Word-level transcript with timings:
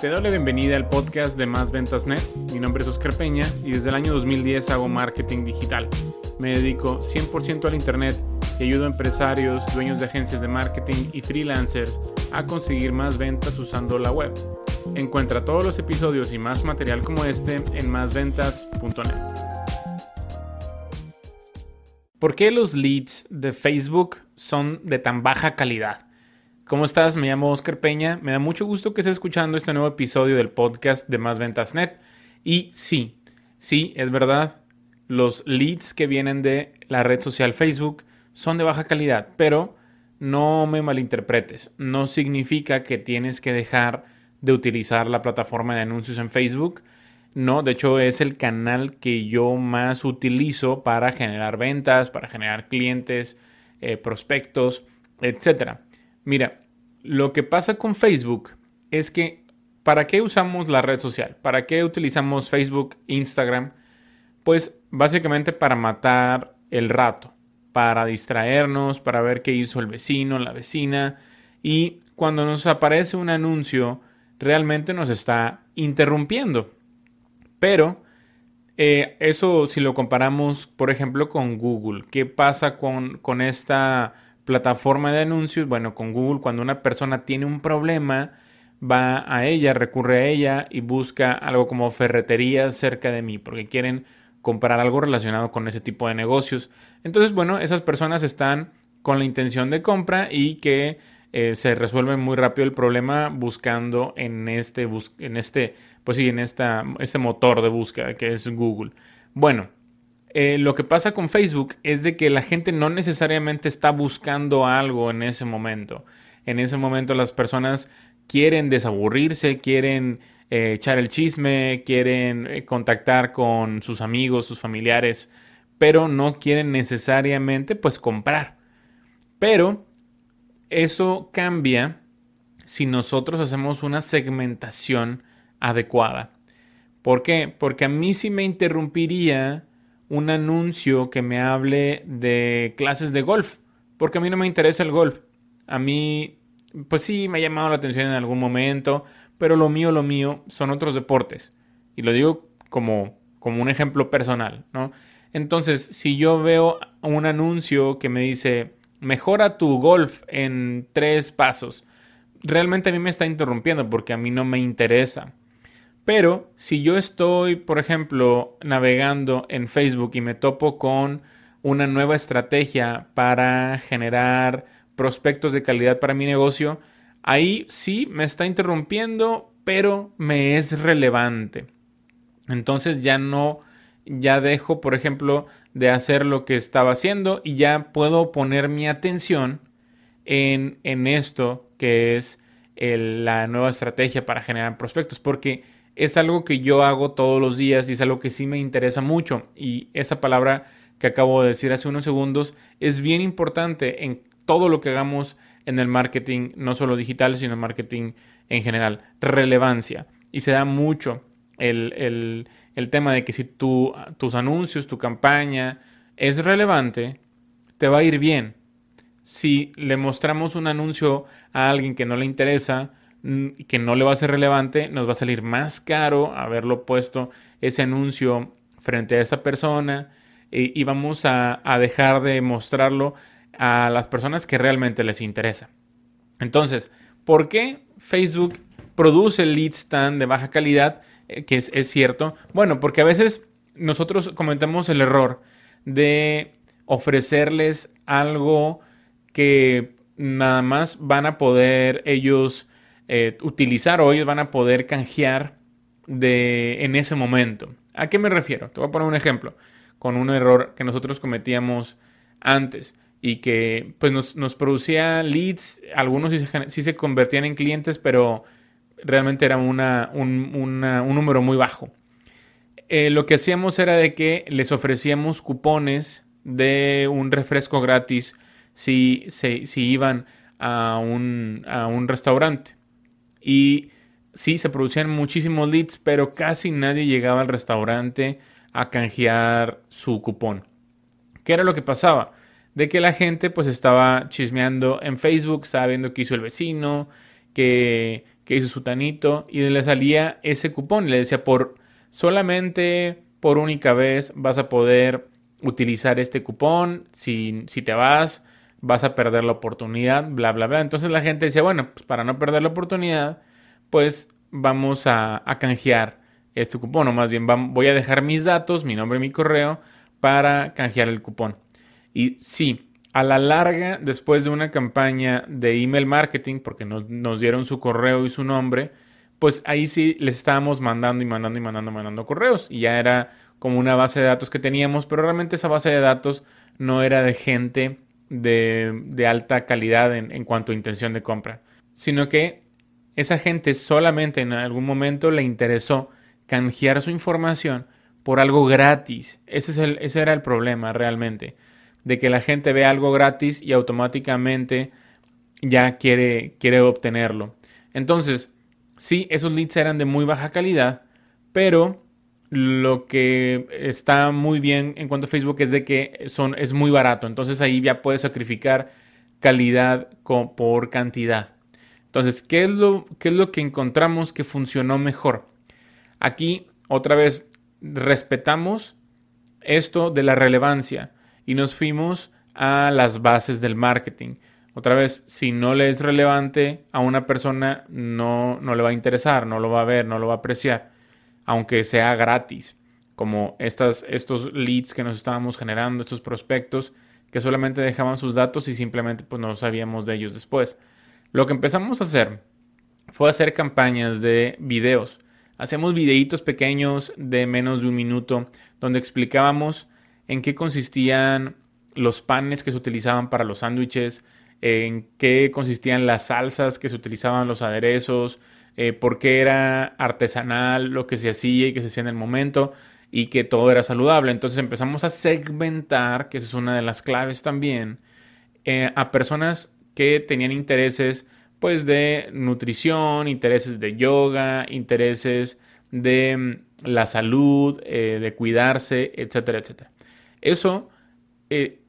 Te 0.00 0.08
doy 0.08 0.22
la 0.22 0.28
bienvenida 0.28 0.76
al 0.76 0.90
podcast 0.90 1.38
de 1.38 1.46
Más 1.46 1.70
Ventas 1.70 2.06
Net. 2.06 2.20
Mi 2.52 2.60
nombre 2.60 2.82
es 2.82 2.88
Oscar 2.88 3.16
Peña 3.16 3.46
y 3.64 3.72
desde 3.72 3.88
el 3.88 3.94
año 3.94 4.12
2010 4.12 4.68
hago 4.68 4.88
marketing 4.88 5.46
digital. 5.46 5.88
Me 6.38 6.50
dedico 6.50 7.00
100% 7.00 7.64
al 7.64 7.74
Internet 7.74 8.14
y 8.60 8.64
ayudo 8.64 8.84
a 8.84 8.88
empresarios, 8.88 9.64
dueños 9.72 9.98
de 9.98 10.04
agencias 10.04 10.42
de 10.42 10.48
marketing 10.48 11.08
y 11.14 11.22
freelancers 11.22 11.98
a 12.30 12.44
conseguir 12.44 12.92
más 12.92 13.16
ventas 13.16 13.58
usando 13.58 13.98
la 13.98 14.12
web. 14.12 14.34
Encuentra 14.96 15.46
todos 15.46 15.64
los 15.64 15.78
episodios 15.78 16.30
y 16.30 16.36
más 16.36 16.62
material 16.62 17.00
como 17.00 17.24
este 17.24 17.64
en 17.72 17.90
másventas.net. 17.90 19.14
¿Por 22.18 22.34
qué 22.34 22.50
los 22.50 22.74
leads 22.74 23.26
de 23.30 23.54
Facebook 23.54 24.18
son 24.34 24.80
de 24.84 24.98
tan 24.98 25.22
baja 25.22 25.56
calidad? 25.56 26.05
¿Cómo 26.66 26.84
estás? 26.84 27.16
Me 27.16 27.28
llamo 27.28 27.52
Oscar 27.52 27.78
Peña. 27.78 28.18
Me 28.22 28.32
da 28.32 28.40
mucho 28.40 28.66
gusto 28.66 28.92
que 28.92 29.00
estés 29.00 29.12
escuchando 29.12 29.56
este 29.56 29.72
nuevo 29.72 29.86
episodio 29.86 30.34
del 30.34 30.50
podcast 30.50 31.08
de 31.08 31.16
Más 31.16 31.38
Ventas 31.38 31.76
Net. 31.76 32.00
Y 32.42 32.72
sí, 32.74 33.20
sí, 33.60 33.94
es 33.94 34.10
verdad, 34.10 34.56
los 35.06 35.44
leads 35.46 35.94
que 35.94 36.08
vienen 36.08 36.42
de 36.42 36.72
la 36.88 37.04
red 37.04 37.20
social 37.20 37.54
Facebook 37.54 38.02
son 38.32 38.58
de 38.58 38.64
baja 38.64 38.82
calidad, 38.82 39.28
pero 39.36 39.76
no 40.18 40.66
me 40.66 40.82
malinterpretes. 40.82 41.70
No 41.78 42.08
significa 42.08 42.82
que 42.82 42.98
tienes 42.98 43.40
que 43.40 43.52
dejar 43.52 44.04
de 44.40 44.52
utilizar 44.52 45.06
la 45.06 45.22
plataforma 45.22 45.76
de 45.76 45.82
anuncios 45.82 46.18
en 46.18 46.30
Facebook. 46.30 46.82
No, 47.32 47.62
de 47.62 47.70
hecho 47.70 48.00
es 48.00 48.20
el 48.20 48.36
canal 48.36 48.96
que 48.96 49.26
yo 49.28 49.54
más 49.54 50.04
utilizo 50.04 50.82
para 50.82 51.12
generar 51.12 51.58
ventas, 51.58 52.10
para 52.10 52.26
generar 52.26 52.66
clientes, 52.66 53.36
eh, 53.80 53.96
prospectos, 53.96 54.82
etcétera. 55.20 55.85
Mira, 56.26 56.64
lo 57.04 57.32
que 57.32 57.44
pasa 57.44 57.76
con 57.76 57.94
Facebook 57.94 58.50
es 58.90 59.12
que 59.12 59.44
¿para 59.84 60.08
qué 60.08 60.22
usamos 60.22 60.68
la 60.68 60.82
red 60.82 60.98
social? 60.98 61.36
¿Para 61.40 61.66
qué 61.66 61.84
utilizamos 61.84 62.50
Facebook, 62.50 62.96
Instagram? 63.06 63.72
Pues 64.42 64.76
básicamente 64.90 65.52
para 65.52 65.76
matar 65.76 66.56
el 66.72 66.88
rato, 66.88 67.32
para 67.72 68.04
distraernos, 68.04 68.98
para 68.98 69.20
ver 69.20 69.42
qué 69.42 69.52
hizo 69.52 69.78
el 69.78 69.86
vecino, 69.86 70.40
la 70.40 70.52
vecina. 70.52 71.20
Y 71.62 72.00
cuando 72.16 72.44
nos 72.44 72.66
aparece 72.66 73.16
un 73.16 73.30
anuncio, 73.30 74.00
realmente 74.40 74.94
nos 74.94 75.10
está 75.10 75.60
interrumpiendo. 75.76 76.72
Pero 77.60 78.02
eh, 78.76 79.16
eso 79.20 79.68
si 79.68 79.78
lo 79.78 79.94
comparamos, 79.94 80.66
por 80.66 80.90
ejemplo, 80.90 81.28
con 81.28 81.56
Google, 81.56 82.04
¿qué 82.10 82.26
pasa 82.26 82.78
con, 82.78 83.18
con 83.18 83.40
esta 83.40 84.25
plataforma 84.46 85.12
de 85.12 85.20
anuncios, 85.20 85.68
bueno, 85.68 85.94
con 85.94 86.14
Google, 86.14 86.40
cuando 86.40 86.62
una 86.62 86.82
persona 86.82 87.26
tiene 87.26 87.44
un 87.44 87.60
problema, 87.60 88.32
va 88.82 89.24
a 89.26 89.44
ella, 89.46 89.74
recurre 89.74 90.20
a 90.20 90.26
ella 90.26 90.66
y 90.70 90.80
busca 90.80 91.32
algo 91.32 91.66
como 91.66 91.90
ferretería 91.90 92.70
cerca 92.70 93.10
de 93.10 93.20
mí, 93.20 93.36
porque 93.36 93.66
quieren 93.66 94.06
comprar 94.40 94.80
algo 94.80 95.00
relacionado 95.00 95.50
con 95.50 95.68
ese 95.68 95.80
tipo 95.80 96.08
de 96.08 96.14
negocios. 96.14 96.70
Entonces, 97.04 97.32
bueno, 97.32 97.58
esas 97.58 97.82
personas 97.82 98.22
están 98.22 98.72
con 99.02 99.18
la 99.18 99.24
intención 99.24 99.68
de 99.70 99.82
compra 99.82 100.28
y 100.30 100.56
que 100.56 100.98
eh, 101.32 101.56
se 101.56 101.74
resuelve 101.74 102.16
muy 102.16 102.36
rápido 102.36 102.64
el 102.64 102.72
problema 102.72 103.28
buscando 103.28 104.14
en 104.16 104.48
este, 104.48 104.88
en 105.18 105.36
este, 105.36 105.74
pues 106.04 106.16
sí, 106.16 106.28
en 106.28 106.38
esta, 106.38 106.84
este 107.00 107.18
motor 107.18 107.62
de 107.62 107.68
búsqueda 107.68 108.14
que 108.14 108.32
es 108.32 108.48
Google. 108.48 108.92
Bueno, 109.34 109.68
eh, 110.38 110.58
lo 110.58 110.74
que 110.74 110.84
pasa 110.84 111.12
con 111.12 111.30
Facebook 111.30 111.76
es 111.82 112.02
de 112.02 112.14
que 112.14 112.28
la 112.28 112.42
gente 112.42 112.70
no 112.70 112.90
necesariamente 112.90 113.68
está 113.68 113.90
buscando 113.90 114.66
algo 114.66 115.10
en 115.10 115.22
ese 115.22 115.46
momento. 115.46 116.04
En 116.44 116.58
ese 116.58 116.76
momento 116.76 117.14
las 117.14 117.32
personas 117.32 117.88
quieren 118.26 118.68
desaburrirse, 118.68 119.60
quieren 119.60 120.20
eh, 120.50 120.74
echar 120.74 120.98
el 120.98 121.08
chisme, 121.08 121.84
quieren 121.86 122.46
eh, 122.48 122.66
contactar 122.66 123.32
con 123.32 123.80
sus 123.80 124.02
amigos, 124.02 124.44
sus 124.44 124.58
familiares, 124.58 125.30
pero 125.78 126.06
no 126.06 126.38
quieren 126.38 126.70
necesariamente 126.70 127.74
pues 127.74 127.98
comprar. 127.98 128.58
Pero 129.38 129.86
eso 130.68 131.30
cambia 131.32 132.02
si 132.66 132.84
nosotros 132.84 133.40
hacemos 133.40 133.82
una 133.82 134.02
segmentación 134.02 135.22
adecuada. 135.60 136.32
¿Por 137.00 137.22
qué? 137.22 137.48
Porque 137.58 137.86
a 137.86 137.88
mí 137.88 138.12
sí 138.12 138.28
me 138.28 138.42
interrumpiría 138.42 139.65
un 140.08 140.30
anuncio 140.30 141.10
que 141.10 141.22
me 141.22 141.40
hable 141.40 142.02
de 142.06 142.74
clases 142.76 143.12
de 143.12 143.22
golf, 143.22 143.56
porque 143.96 144.18
a 144.18 144.20
mí 144.20 144.30
no 144.30 144.36
me 144.36 144.46
interesa 144.46 144.82
el 144.82 144.90
golf. 144.90 145.18
A 145.66 145.78
mí, 145.78 146.38
pues 146.88 147.02
sí, 147.02 147.28
me 147.28 147.38
ha 147.38 147.40
llamado 147.40 147.68
la 147.68 147.76
atención 147.76 148.06
en 148.06 148.14
algún 148.14 148.38
momento, 148.38 149.04
pero 149.38 149.56
lo 149.56 149.68
mío, 149.68 149.92
lo 149.92 150.02
mío 150.02 150.44
son 150.48 150.70
otros 150.70 150.94
deportes. 150.94 151.52
Y 151.96 152.02
lo 152.02 152.12
digo 152.12 152.48
como, 152.70 153.18
como 153.38 153.62
un 153.62 153.68
ejemplo 153.68 154.10
personal, 154.10 154.64
¿no? 154.72 154.92
Entonces, 155.32 155.84
si 155.84 156.16
yo 156.16 156.42
veo 156.42 156.78
un 157.02 157.26
anuncio 157.26 157.98
que 157.98 158.08
me 158.08 158.20
dice, 158.20 158.74
mejora 159.00 159.58
tu 159.58 159.80
golf 159.80 160.22
en 160.28 160.88
tres 160.92 161.32
pasos, 161.32 161.84
realmente 162.42 162.88
a 162.90 162.92
mí 162.92 162.98
me 162.98 163.10
está 163.10 163.26
interrumpiendo 163.26 163.90
porque 163.90 164.12
a 164.12 164.16
mí 164.16 164.30
no 164.30 164.44
me 164.44 164.58
interesa. 164.58 165.34
Pero 166.06 166.52
si 166.54 166.82
yo 166.82 166.96
estoy, 166.96 167.56
por 167.56 167.80
ejemplo, 167.80 168.56
navegando 168.62 169.44
en 169.48 169.66
Facebook 169.66 170.12
y 170.14 170.20
me 170.20 170.34
topo 170.34 170.78
con 170.78 171.22
una 171.62 171.88
nueva 171.88 172.14
estrategia 172.14 173.08
para 173.14 173.80
generar 173.80 174.66
prospectos 174.94 175.52
de 175.52 175.64
calidad 175.64 175.98
para 175.98 176.14
mi 176.14 176.24
negocio, 176.24 176.78
ahí 177.24 177.66
sí 177.68 178.06
me 178.08 178.22
está 178.22 178.46
interrumpiendo, 178.46 179.52
pero 179.64 180.14
me 180.16 180.56
es 180.56 180.78
relevante. 180.78 181.66
Entonces 182.48 183.02
ya 183.02 183.18
no, 183.18 183.62
ya 184.04 184.40
dejo, 184.40 184.80
por 184.80 184.94
ejemplo, 184.94 185.46
de 185.74 185.90
hacer 185.90 186.24
lo 186.24 186.44
que 186.44 186.54
estaba 186.54 186.92
haciendo 186.92 187.40
y 187.42 187.56
ya 187.56 187.92
puedo 187.92 188.30
poner 188.30 188.68
mi 188.68 188.86
atención 188.86 189.60
en, 190.24 190.78
en 190.84 191.08
esto 191.08 191.68
que 191.78 192.16
es 192.16 192.38
la 192.76 193.48
nueva 193.48 193.70
estrategia 193.70 194.24
para 194.24 194.40
generar 194.40 194.78
prospectos. 194.78 195.18
Porque 195.18 195.64
es 195.96 196.18
algo 196.18 196.44
que 196.44 196.60
yo 196.60 196.84
hago 196.84 197.12
todos 197.12 197.40
los 197.40 197.56
días 197.56 197.88
y 197.88 197.94
es 197.94 198.00
algo 198.02 198.20
que 198.20 198.30
sí 198.30 198.46
me 198.46 198.58
interesa 198.58 199.00
mucho. 199.00 199.46
Y 199.56 199.88
esa 199.94 200.20
palabra 200.20 200.66
que 200.98 201.06
acabo 201.06 201.42
de 201.42 201.48
decir 201.48 201.72
hace 201.72 201.88
unos 201.88 202.04
segundos 202.04 202.54
es 202.80 203.00
bien 203.00 203.22
importante 203.22 204.04
en 204.04 204.22
todo 204.44 204.68
lo 204.68 204.80
que 204.80 204.90
hagamos 204.90 205.38
en 205.64 205.78
el 205.78 205.88
marketing, 205.88 206.50
no 206.54 206.74
solo 206.74 206.96
digital, 206.96 207.36
sino 207.36 207.56
marketing 207.56 208.12
en 208.50 208.62
general. 208.62 209.00
Relevancia. 209.20 210.06
Y 210.30 210.42
se 210.42 210.52
da 210.52 210.66
mucho 210.66 211.22
el, 211.58 212.46
tema 212.90 213.14
de 213.14 213.24
que 213.24 213.32
si 213.32 213.44
tu, 213.44 213.94
tus 214.18 214.34
anuncios, 214.34 214.86
tu 214.86 214.98
campaña 214.98 215.80
es 216.16 216.44
relevante, 216.44 217.20
te 217.78 217.88
va 217.88 217.98
a 217.98 218.02
ir 218.02 218.18
bien. 218.18 218.54
Si 219.22 219.72
le 219.76 219.96
mostramos 219.96 220.54
un 220.56 220.66
anuncio 220.66 221.24
a 221.54 221.70
alguien 221.70 221.94
que 221.94 222.04
no 222.04 222.16
le 222.16 222.26
interesa, 222.26 222.92
que 223.66 223.78
no 223.78 223.96
le 223.96 224.04
va 224.04 224.12
a 224.12 224.16
ser 224.16 224.30
relevante, 224.30 224.88
nos 224.88 225.08
va 225.08 225.12
a 225.12 225.16
salir 225.16 225.42
más 225.42 225.80
caro 225.80 226.34
haberlo 226.36 226.84
puesto 226.84 227.30
ese 227.60 227.82
anuncio 227.82 228.52
frente 228.80 229.16
a 229.16 229.20
esa 229.20 229.42
persona 229.42 230.10
y, 230.50 230.84
vamos 230.84 231.24
a, 231.24 231.60
dejar 231.80 232.22
de 232.22 232.40
mostrarlo 232.40 233.14
a 233.58 233.90
las 233.90 234.06
personas 234.06 234.46
que 234.46 234.58
realmente 234.58 235.02
les 235.02 235.20
interesa. 235.20 235.70
Entonces, 236.38 236.92
¿por 237.24 237.48
qué 237.48 237.80
Facebook 237.98 238.58
produce 238.94 239.44
leads 239.44 239.88
tan 239.88 240.18
de 240.18 240.26
baja 240.26 240.50
calidad? 240.50 241.02
Eh, 241.28 241.44
que 241.44 241.56
es, 241.56 241.70
es 241.74 241.90
cierto. 241.90 242.36
Bueno, 242.52 242.78
porque 242.78 243.00
a 243.00 243.04
veces 243.04 243.44
nosotros 243.74 244.30
cometemos 244.34 244.88
el 244.88 245.00
error 245.00 245.42
de 245.84 246.52
ofrecerles 246.84 247.90
algo 248.06 248.80
que 249.32 249.96
nada 250.16 250.62
más 250.62 250.98
van 251.00 251.26
a 251.26 251.38
poder 251.38 252.02
ellos 252.06 252.68
eh, 253.08 253.38
utilizar 253.42 254.00
ellos 254.00 254.26
van 254.26 254.38
a 254.38 254.50
poder 254.50 254.86
canjear 254.86 255.56
de, 256.06 256.84
en 256.84 256.96
ese 256.96 257.14
momento. 257.14 257.74
¿A 257.94 258.08
qué 258.08 258.18
me 258.18 258.28
refiero? 258.28 258.70
Te 258.70 258.80
voy 258.80 258.88
a 258.88 258.92
poner 258.92 259.08
un 259.08 259.14
ejemplo 259.14 259.56
con 259.98 260.16
un 260.16 260.30
error 260.30 260.74
que 260.76 260.84
nosotros 260.84 261.20
cometíamos 261.20 261.98
antes 262.40 262.94
y 263.20 263.36
que 263.36 263.94
pues 263.98 264.34
nos, 264.34 264.54
producía 264.54 265.22
leads, 265.22 265.80
algunos 265.94 266.32
sí 266.68 266.82
se, 266.82 266.94
convertían 266.94 267.44
en 267.44 267.54
clientes, 267.54 267.98
pero 267.98 268.44
realmente 269.02 269.44
era 269.44 269.56
una, 269.56 270.10
un, 270.12 270.80
número 270.80 271.42
muy 271.42 271.56
bajo. 271.56 271.90
Eh, 272.88 273.10
lo 273.10 273.26
que 273.26 273.34
hacíamos 273.34 273.78
era 273.78 273.96
de 273.96 274.14
que 274.14 274.44
les 274.48 274.70
ofrecíamos 274.70 275.42
cupones 275.42 276.24
de 276.44 277.08
un 277.10 277.32
refresco 277.32 277.80
gratis 277.80 278.34
si, 278.74 279.26
si 279.28 279.80
iban 279.80 280.26
a 280.58 280.98
un, 280.98 281.64
a 281.66 281.86
un 281.86 282.06
restaurante. 282.06 282.76
Y 283.46 283.92
sí, 284.34 284.58
se 284.58 284.70
producían 284.70 285.08
muchísimos 285.08 285.70
leads, 285.70 285.98
pero 285.98 286.34
casi 286.34 286.72
nadie 286.72 287.06
llegaba 287.06 287.42
al 287.42 287.46
restaurante 287.46 288.40
a 288.72 288.90
canjear 288.90 289.82
su 289.88 290.20
cupón. 290.20 290.64
¿Qué 291.44 291.52
era 291.52 291.62
lo 291.62 291.72
que 291.72 291.80
pasaba? 291.80 292.32
De 292.74 292.88
que 292.88 293.00
la 293.00 293.12
gente 293.12 293.50
pues 293.50 293.68
estaba 293.68 294.28
chismeando 294.30 294.98
en 295.00 295.16
Facebook, 295.16 295.62
estaba 295.62 295.86
viendo 295.86 296.12
qué 296.12 296.22
hizo 296.22 296.34
el 296.34 296.40
vecino, 296.40 297.08
que, 297.54 298.24
que 298.44 298.56
hizo 298.56 298.66
su 298.66 298.80
tanito 298.80 299.46
y 299.48 299.60
le 299.60 299.82
salía 299.84 300.40
ese 300.42 300.72
cupón 300.72 301.08
le 301.08 301.18
decía 301.18 301.44
por 301.44 301.76
solamente 302.10 303.22
por 303.40 303.58
única 303.58 303.92
vez 303.92 304.32
vas 304.34 304.58
a 304.58 304.68
poder 304.68 305.28
utilizar 305.62 306.18
este 306.18 306.42
cupón, 306.42 307.08
si, 307.12 307.62
si 307.68 307.80
te 307.80 307.94
vas 307.94 308.42
vas 308.80 309.04
a 309.04 309.14
perder 309.14 309.44
la 309.44 309.52
oportunidad, 309.52 310.28
bla, 310.30 310.52
bla, 310.52 310.66
bla. 310.66 310.80
Entonces 310.80 311.10
la 311.10 311.22
gente 311.22 311.46
decía, 311.46 311.62
bueno, 311.62 311.90
pues 311.94 312.04
para 312.06 312.24
no 312.24 312.38
perder 312.38 312.62
la 312.62 312.68
oportunidad, 312.68 313.42
pues 313.90 314.28
vamos 314.50 315.06
a, 315.06 315.42
canjear 315.60 316.20
este 316.54 316.78
cupón, 316.78 317.08
o 317.08 317.12
más 317.12 317.30
bien 317.30 317.46
voy 317.46 317.86
a 317.88 317.94
dejar 317.94 318.22
mis 318.22 318.44
datos, 318.44 318.84
mi 318.84 318.96
nombre 318.96 319.18
y 319.18 319.20
mi 319.20 319.30
correo, 319.30 319.80
para 320.20 320.74
canjear 320.74 321.08
el 321.08 321.22
cupón. 321.22 321.56
Y 322.14 322.38
sí, 322.42 322.90
a 323.12 323.22
la 323.22 323.38
larga, 323.38 323.98
después 324.00 324.44
de 324.44 324.50
una 324.50 324.70
campaña 324.70 325.44
de 325.48 325.82
email 325.82 326.06
marketing, 326.06 326.60
porque 326.60 326.84
nos, 326.84 327.08
nos 327.10 327.40
dieron 327.40 327.64
su 327.64 327.80
correo 327.80 328.24
y 328.24 328.30
su 328.30 328.44
nombre, 328.44 328.92
pues 329.38 329.62
ahí 329.66 329.86
sí 329.86 330.16
les 330.20 330.36
estábamos 330.36 330.80
mandando 330.80 331.22
y 331.22 331.26
mandando 331.26 331.58
y 331.58 331.62
mandando, 331.62 331.90
mandando 331.90 332.26
correos. 332.26 332.68
Y 332.70 332.80
ya 332.80 332.98
era 332.98 333.32
como 333.58 333.78
una 333.78 333.94
base 333.94 334.20
de 334.20 334.26
datos 334.26 334.50
que 334.50 334.58
teníamos, 334.58 335.06
pero 335.06 335.22
realmente 335.22 335.56
esa 335.56 335.68
base 335.68 335.90
de 335.90 336.00
datos 336.00 336.42
no 336.78 337.02
era 337.02 337.22
de 337.22 337.34
gente 337.34 337.98
de, 338.28 339.26
alta 339.28 339.66
calidad 339.66 340.16
en, 340.16 340.32
en, 340.32 340.44
cuanto 340.44 340.72
a 340.72 340.74
intención 340.74 341.12
de 341.12 341.22
compra, 341.22 341.62
sino 341.94 342.28
que 342.28 342.62
esa 343.16 343.38
gente 343.38 343.74
solamente 343.74 344.40
en 344.40 344.52
algún 344.52 344.84
momento 344.84 345.30
le 345.30 345.42
interesó 345.42 346.10
canjear 346.46 347.02
su 347.02 347.10
información 347.10 347.86
por 348.22 348.40
algo 348.40 348.66
gratis. 348.66 349.40
Ese, 349.46 349.72
es 349.72 349.78
el, 349.78 349.98
ese 350.00 350.20
era 350.20 350.32
el 350.32 350.42
problema 350.42 350.92
realmente, 350.92 351.56
de 352.04 352.18
que 352.18 352.30
la 352.30 352.40
gente 352.40 352.72
ve 352.72 352.84
algo 352.84 353.12
gratis 353.12 353.62
y 353.62 353.72
automáticamente 353.72 354.92
ya 355.62 355.96
quiere, 355.96 356.56
quiere 356.58 356.80
obtenerlo. 356.80 357.54
Entonces, 357.94 358.50
sí, 358.96 359.26
esos 359.30 359.52
leads 359.52 359.76
eran 359.76 359.98
de 359.98 360.04
muy 360.04 360.24
baja 360.24 360.50
calidad, 360.50 361.02
pero 361.52 362.05
lo 362.50 363.06
que 363.06 363.66
está 363.70 364.30
muy 364.30 364.60
bien 364.60 364.94
en 364.96 365.08
cuanto 365.08 365.26
a 365.26 365.30
Facebook 365.30 365.56
es 365.60 365.70
de 365.70 365.84
que 365.84 366.24
son, 366.28 366.54
es 366.56 366.72
muy 366.72 366.90
barato. 366.90 367.26
Entonces 367.26 367.60
ahí 367.60 367.80
ya 367.80 368.02
puedes 368.02 368.20
sacrificar 368.20 368.92
calidad 369.40 370.08
por 370.22 370.90
cantidad. 370.90 371.50
Entonces, 372.06 372.42
¿qué 372.42 372.64
es, 372.64 372.70
lo, 372.70 373.06
¿qué 373.18 373.28
es 373.28 373.34
lo 373.34 373.52
que 373.52 373.60
encontramos 373.60 374.32
que 374.32 374.44
funcionó 374.44 374.96
mejor? 374.98 375.48
Aquí, 376.18 376.68
otra 376.88 377.14
vez, 377.14 377.50
respetamos 377.82 378.96
esto 379.60 380.10
de 380.10 380.22
la 380.22 380.34
relevancia 380.34 381.12
y 381.44 381.54
nos 381.54 381.74
fuimos 381.74 382.30
a 382.54 382.90
las 382.90 383.20
bases 383.20 383.60
del 383.60 383.74
marketing. 383.74 384.36
Otra 384.72 384.94
vez, 384.94 385.24
si 385.26 385.52
no 385.52 385.74
le 385.74 385.90
es 385.90 386.00
relevante 386.00 386.84
a 386.92 387.00
una 387.00 387.26
persona, 387.26 387.84
no, 387.88 388.60
no 388.60 388.74
le 388.74 388.82
va 388.82 388.90
a 388.90 388.94
interesar, 388.94 389.46
no 389.46 389.58
lo 389.58 389.70
va 389.70 389.82
a 389.82 389.84
ver, 389.84 390.06
no 390.06 390.18
lo 390.18 390.28
va 390.28 390.34
a 390.34 390.36
apreciar 390.38 390.95
aunque 391.46 391.84
sea 391.84 392.14
gratis, 392.16 392.76
como 393.14 393.56
estas, 393.58 394.04
estos 394.08 394.52
leads 394.52 394.92
que 394.92 395.04
nos 395.04 395.16
estábamos 395.16 395.56
generando, 395.56 396.02
estos 396.02 396.20
prospectos 396.20 396.92
que 397.30 397.40
solamente 397.40 397.80
dejaban 397.80 398.16
sus 398.16 398.34
datos 398.34 398.68
y 398.68 398.74
simplemente 398.74 399.24
pues 399.24 399.40
no 399.40 399.54
sabíamos 399.54 400.04
de 400.04 400.14
ellos 400.14 400.34
después. 400.34 400.78
Lo 401.32 401.46
que 401.46 401.54
empezamos 401.54 402.00
a 402.00 402.04
hacer 402.04 402.42
fue 403.12 403.30
hacer 403.30 403.54
campañas 403.54 404.20
de 404.20 404.56
videos. 404.58 405.20
Hacemos 405.58 405.94
videitos 405.94 406.42
pequeños 406.42 407.12
de 407.16 407.46
menos 407.46 407.80
de 407.80 407.88
un 407.88 407.94
minuto 407.94 408.50
donde 408.80 408.98
explicábamos 408.98 409.88
en 410.28 410.42
qué 410.42 410.54
consistían 410.54 411.56
los 411.94 412.20
panes 412.20 412.62
que 412.62 412.72
se 412.72 412.76
utilizaban 412.76 413.30
para 413.30 413.44
los 413.44 413.58
sándwiches, 413.58 414.24
en 414.60 415.08
qué 415.16 415.50
consistían 415.52 416.06
las 416.06 416.26
salsas 416.26 416.78
que 416.78 416.88
se 416.88 416.96
utilizaban 416.96 417.48
los 417.48 417.62
aderezos, 417.62 418.40
eh, 418.76 418.92
por 418.92 419.18
qué 419.18 419.40
era 419.40 419.84
artesanal 419.84 420.90
lo 420.90 421.06
que 421.06 421.16
se 421.16 421.30
hacía 421.30 421.68
y 421.68 421.72
que 421.72 421.80
se 421.80 421.86
hacía 421.88 422.02
en 422.02 422.08
el 422.08 422.14
momento 422.14 422.72
y 423.10 423.26
que 423.26 423.44
todo 423.44 423.70
era 423.70 423.82
saludable. 423.82 424.32
Entonces 424.32 424.58
empezamos 424.58 425.04
a 425.04 425.10
segmentar, 425.10 426.28
que 426.28 426.38
esa 426.38 426.46
es 426.46 426.54
una 426.54 426.76
de 426.76 426.82
las 426.82 427.02
claves 427.02 427.42
también, 427.42 427.98
eh, 428.64 428.90
a 428.94 429.10
personas 429.10 429.72
que 429.94 430.20
tenían 430.20 430.52
intereses 430.52 431.26
pues 431.58 431.86
de 431.86 432.28
nutrición, 432.32 433.28
intereses 433.28 433.80
de 433.80 433.96
yoga, 433.96 434.66
intereses 434.68 435.58
de 435.90 436.36
mm, 436.36 436.86
la 436.88 437.06
salud, 437.06 437.80
eh, 437.84 438.18
de 438.20 438.34
cuidarse, 438.34 439.12
etcétera, 439.16 439.58
etcétera. 439.58 439.90
Eso 440.42 440.90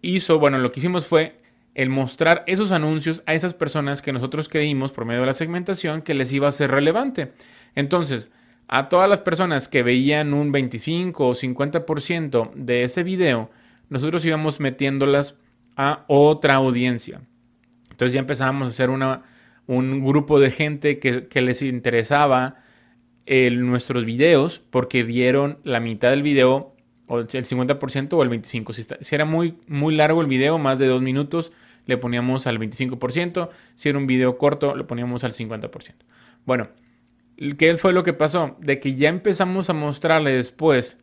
hizo, 0.01 0.39
bueno, 0.39 0.59
lo 0.59 0.71
que 0.71 0.79
hicimos 0.79 1.07
fue 1.07 1.37
el 1.77 1.91
mostrar 1.91 2.43
esos 2.47 2.71
anuncios 2.71 3.21
a 3.27 3.35
esas 3.35 3.53
personas 3.53 4.01
que 4.01 4.11
nosotros 4.11 4.49
creímos 4.49 4.91
por 4.91 5.05
medio 5.05 5.21
de 5.21 5.27
la 5.27 5.33
segmentación 5.33 6.01
que 6.01 6.15
les 6.15 6.33
iba 6.33 6.47
a 6.47 6.51
ser 6.51 6.71
relevante. 6.71 7.33
Entonces, 7.75 8.31
a 8.67 8.89
todas 8.89 9.07
las 9.07 9.21
personas 9.21 9.67
que 9.67 9.83
veían 9.83 10.33
un 10.33 10.51
25 10.51 11.27
o 11.27 11.35
50% 11.35 12.51
de 12.55 12.81
ese 12.81 13.03
video, 13.03 13.51
nosotros 13.89 14.25
íbamos 14.25 14.59
metiéndolas 14.59 15.35
a 15.75 16.03
otra 16.07 16.55
audiencia. 16.55 17.21
Entonces 17.91 18.13
ya 18.13 18.21
empezábamos 18.21 18.69
a 18.69 18.71
hacer 18.71 18.89
una, 18.89 19.21
un 19.67 20.03
grupo 20.03 20.39
de 20.39 20.49
gente 20.49 20.97
que, 20.97 21.41
les 21.41 21.61
interesaba 21.61 22.55
nuestros 23.27 24.03
videos 24.03 24.63
porque 24.71 25.03
vieron 25.03 25.59
la 25.63 25.79
mitad 25.79 26.09
del 26.09 26.23
video 26.23 26.73
o 27.05 27.19
el 27.19 27.27
50% 27.27 28.13
o 28.13 28.23
el 28.23 28.31
25%. 28.31 28.73
Si, 28.73 28.83
si, 28.83 29.15
era 29.15 29.25
muy, 29.25 29.59
muy 29.67 29.95
largo 29.95 30.21
el 30.21 30.27
video, 30.27 30.57
más 30.57 30.79
de 30.79 30.87
dos 30.87 31.03
minutos, 31.03 31.53
le 31.87 31.97
poníamos 31.97 32.45
al 32.45 32.59
25%, 32.59 33.49
si 33.75 33.89
era 33.89 33.97
un 33.97 34.05
video 34.05 34.37
corto, 34.37 34.75
le 34.75 34.83
poníamos 34.83 35.23
al 35.23 35.31
50%. 35.31 35.95
Bueno, 36.45 36.69
¿qué 37.57 37.75
fue 37.75 37.93
lo 37.93 38.03
que 38.03 38.13
pasó? 38.13 38.55
De 38.59 38.79
que 38.79 38.93
ya 38.93 39.09
empezamos 39.09 39.69
a 39.69 39.73
mostrarle 39.73 40.33
después 40.33 40.99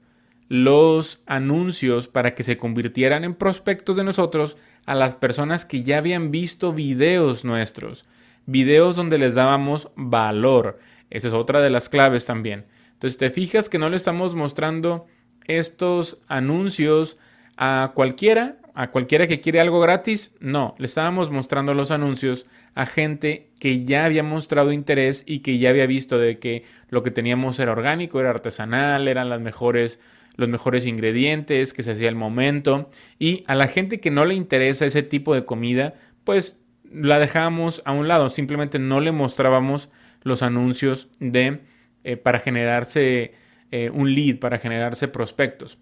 los 0.48 1.20
anuncios 1.26 2.06
para 2.08 2.34
que 2.34 2.42
se 2.42 2.56
convirtieran 2.56 3.24
en 3.24 3.34
prospectos 3.34 3.96
de 3.96 4.04
nosotros 4.04 4.56
a 4.86 4.94
las 4.94 5.14
personas 5.14 5.64
que 5.64 5.82
ya 5.82 5.98
habían 5.98 6.30
visto 6.30 6.72
videos 6.72 7.44
nuestros, 7.44 8.06
videos 8.46 8.96
donde 8.96 9.18
les 9.18 9.34
dábamos 9.34 9.90
valor. 9.96 10.78
Esa 11.10 11.28
es 11.28 11.34
otra 11.34 11.60
de 11.60 11.70
las 11.70 11.88
claves 11.88 12.26
también. 12.26 12.66
Entonces 12.92 13.18
te 13.18 13.30
fijas 13.30 13.68
que 13.68 13.78
no 13.78 13.88
le 13.88 13.96
estamos 13.96 14.34
mostrando 14.34 15.06
estos 15.46 16.18
anuncios 16.28 17.16
a 17.56 17.92
cualquiera, 17.94 18.58
a 18.74 18.90
cualquiera 18.90 19.28
que 19.28 19.40
quiere 19.40 19.60
algo 19.60 19.80
gratis, 19.80 20.34
no, 20.40 20.74
le 20.78 20.86
estábamos 20.86 21.30
mostrando 21.30 21.74
los 21.74 21.92
anuncios 21.92 22.46
a 22.74 22.86
gente 22.86 23.50
que 23.60 23.84
ya 23.84 24.04
había 24.04 24.24
mostrado 24.24 24.72
interés 24.72 25.22
y 25.26 25.40
que 25.40 25.58
ya 25.58 25.70
había 25.70 25.86
visto 25.86 26.18
de 26.18 26.40
que 26.40 26.64
lo 26.88 27.04
que 27.04 27.12
teníamos 27.12 27.60
era 27.60 27.70
orgánico, 27.70 28.18
era 28.18 28.30
artesanal, 28.30 29.06
eran 29.06 29.28
las 29.28 29.40
mejores 29.40 30.00
los 30.36 30.48
mejores 30.48 30.84
ingredientes, 30.86 31.72
que 31.72 31.84
se 31.84 31.92
hacía 31.92 32.08
el 32.08 32.16
momento. 32.16 32.90
Y 33.20 33.44
a 33.46 33.54
la 33.54 33.68
gente 33.68 34.00
que 34.00 34.10
no 34.10 34.24
le 34.24 34.34
interesa 34.34 34.84
ese 34.84 35.04
tipo 35.04 35.32
de 35.32 35.44
comida, 35.44 35.94
pues 36.24 36.58
la 36.92 37.20
dejábamos 37.20 37.82
a 37.84 37.92
un 37.92 38.08
lado, 38.08 38.30
simplemente 38.30 38.80
no 38.80 39.00
le 39.00 39.12
mostrábamos 39.12 39.90
los 40.22 40.42
anuncios 40.42 41.08
de 41.20 41.60
eh, 42.02 42.16
para 42.16 42.40
generarse 42.40 43.34
eh, 43.70 43.90
un 43.90 44.12
lead, 44.14 44.38
para 44.38 44.58
generarse 44.58 45.08
prospectos. 45.08 45.78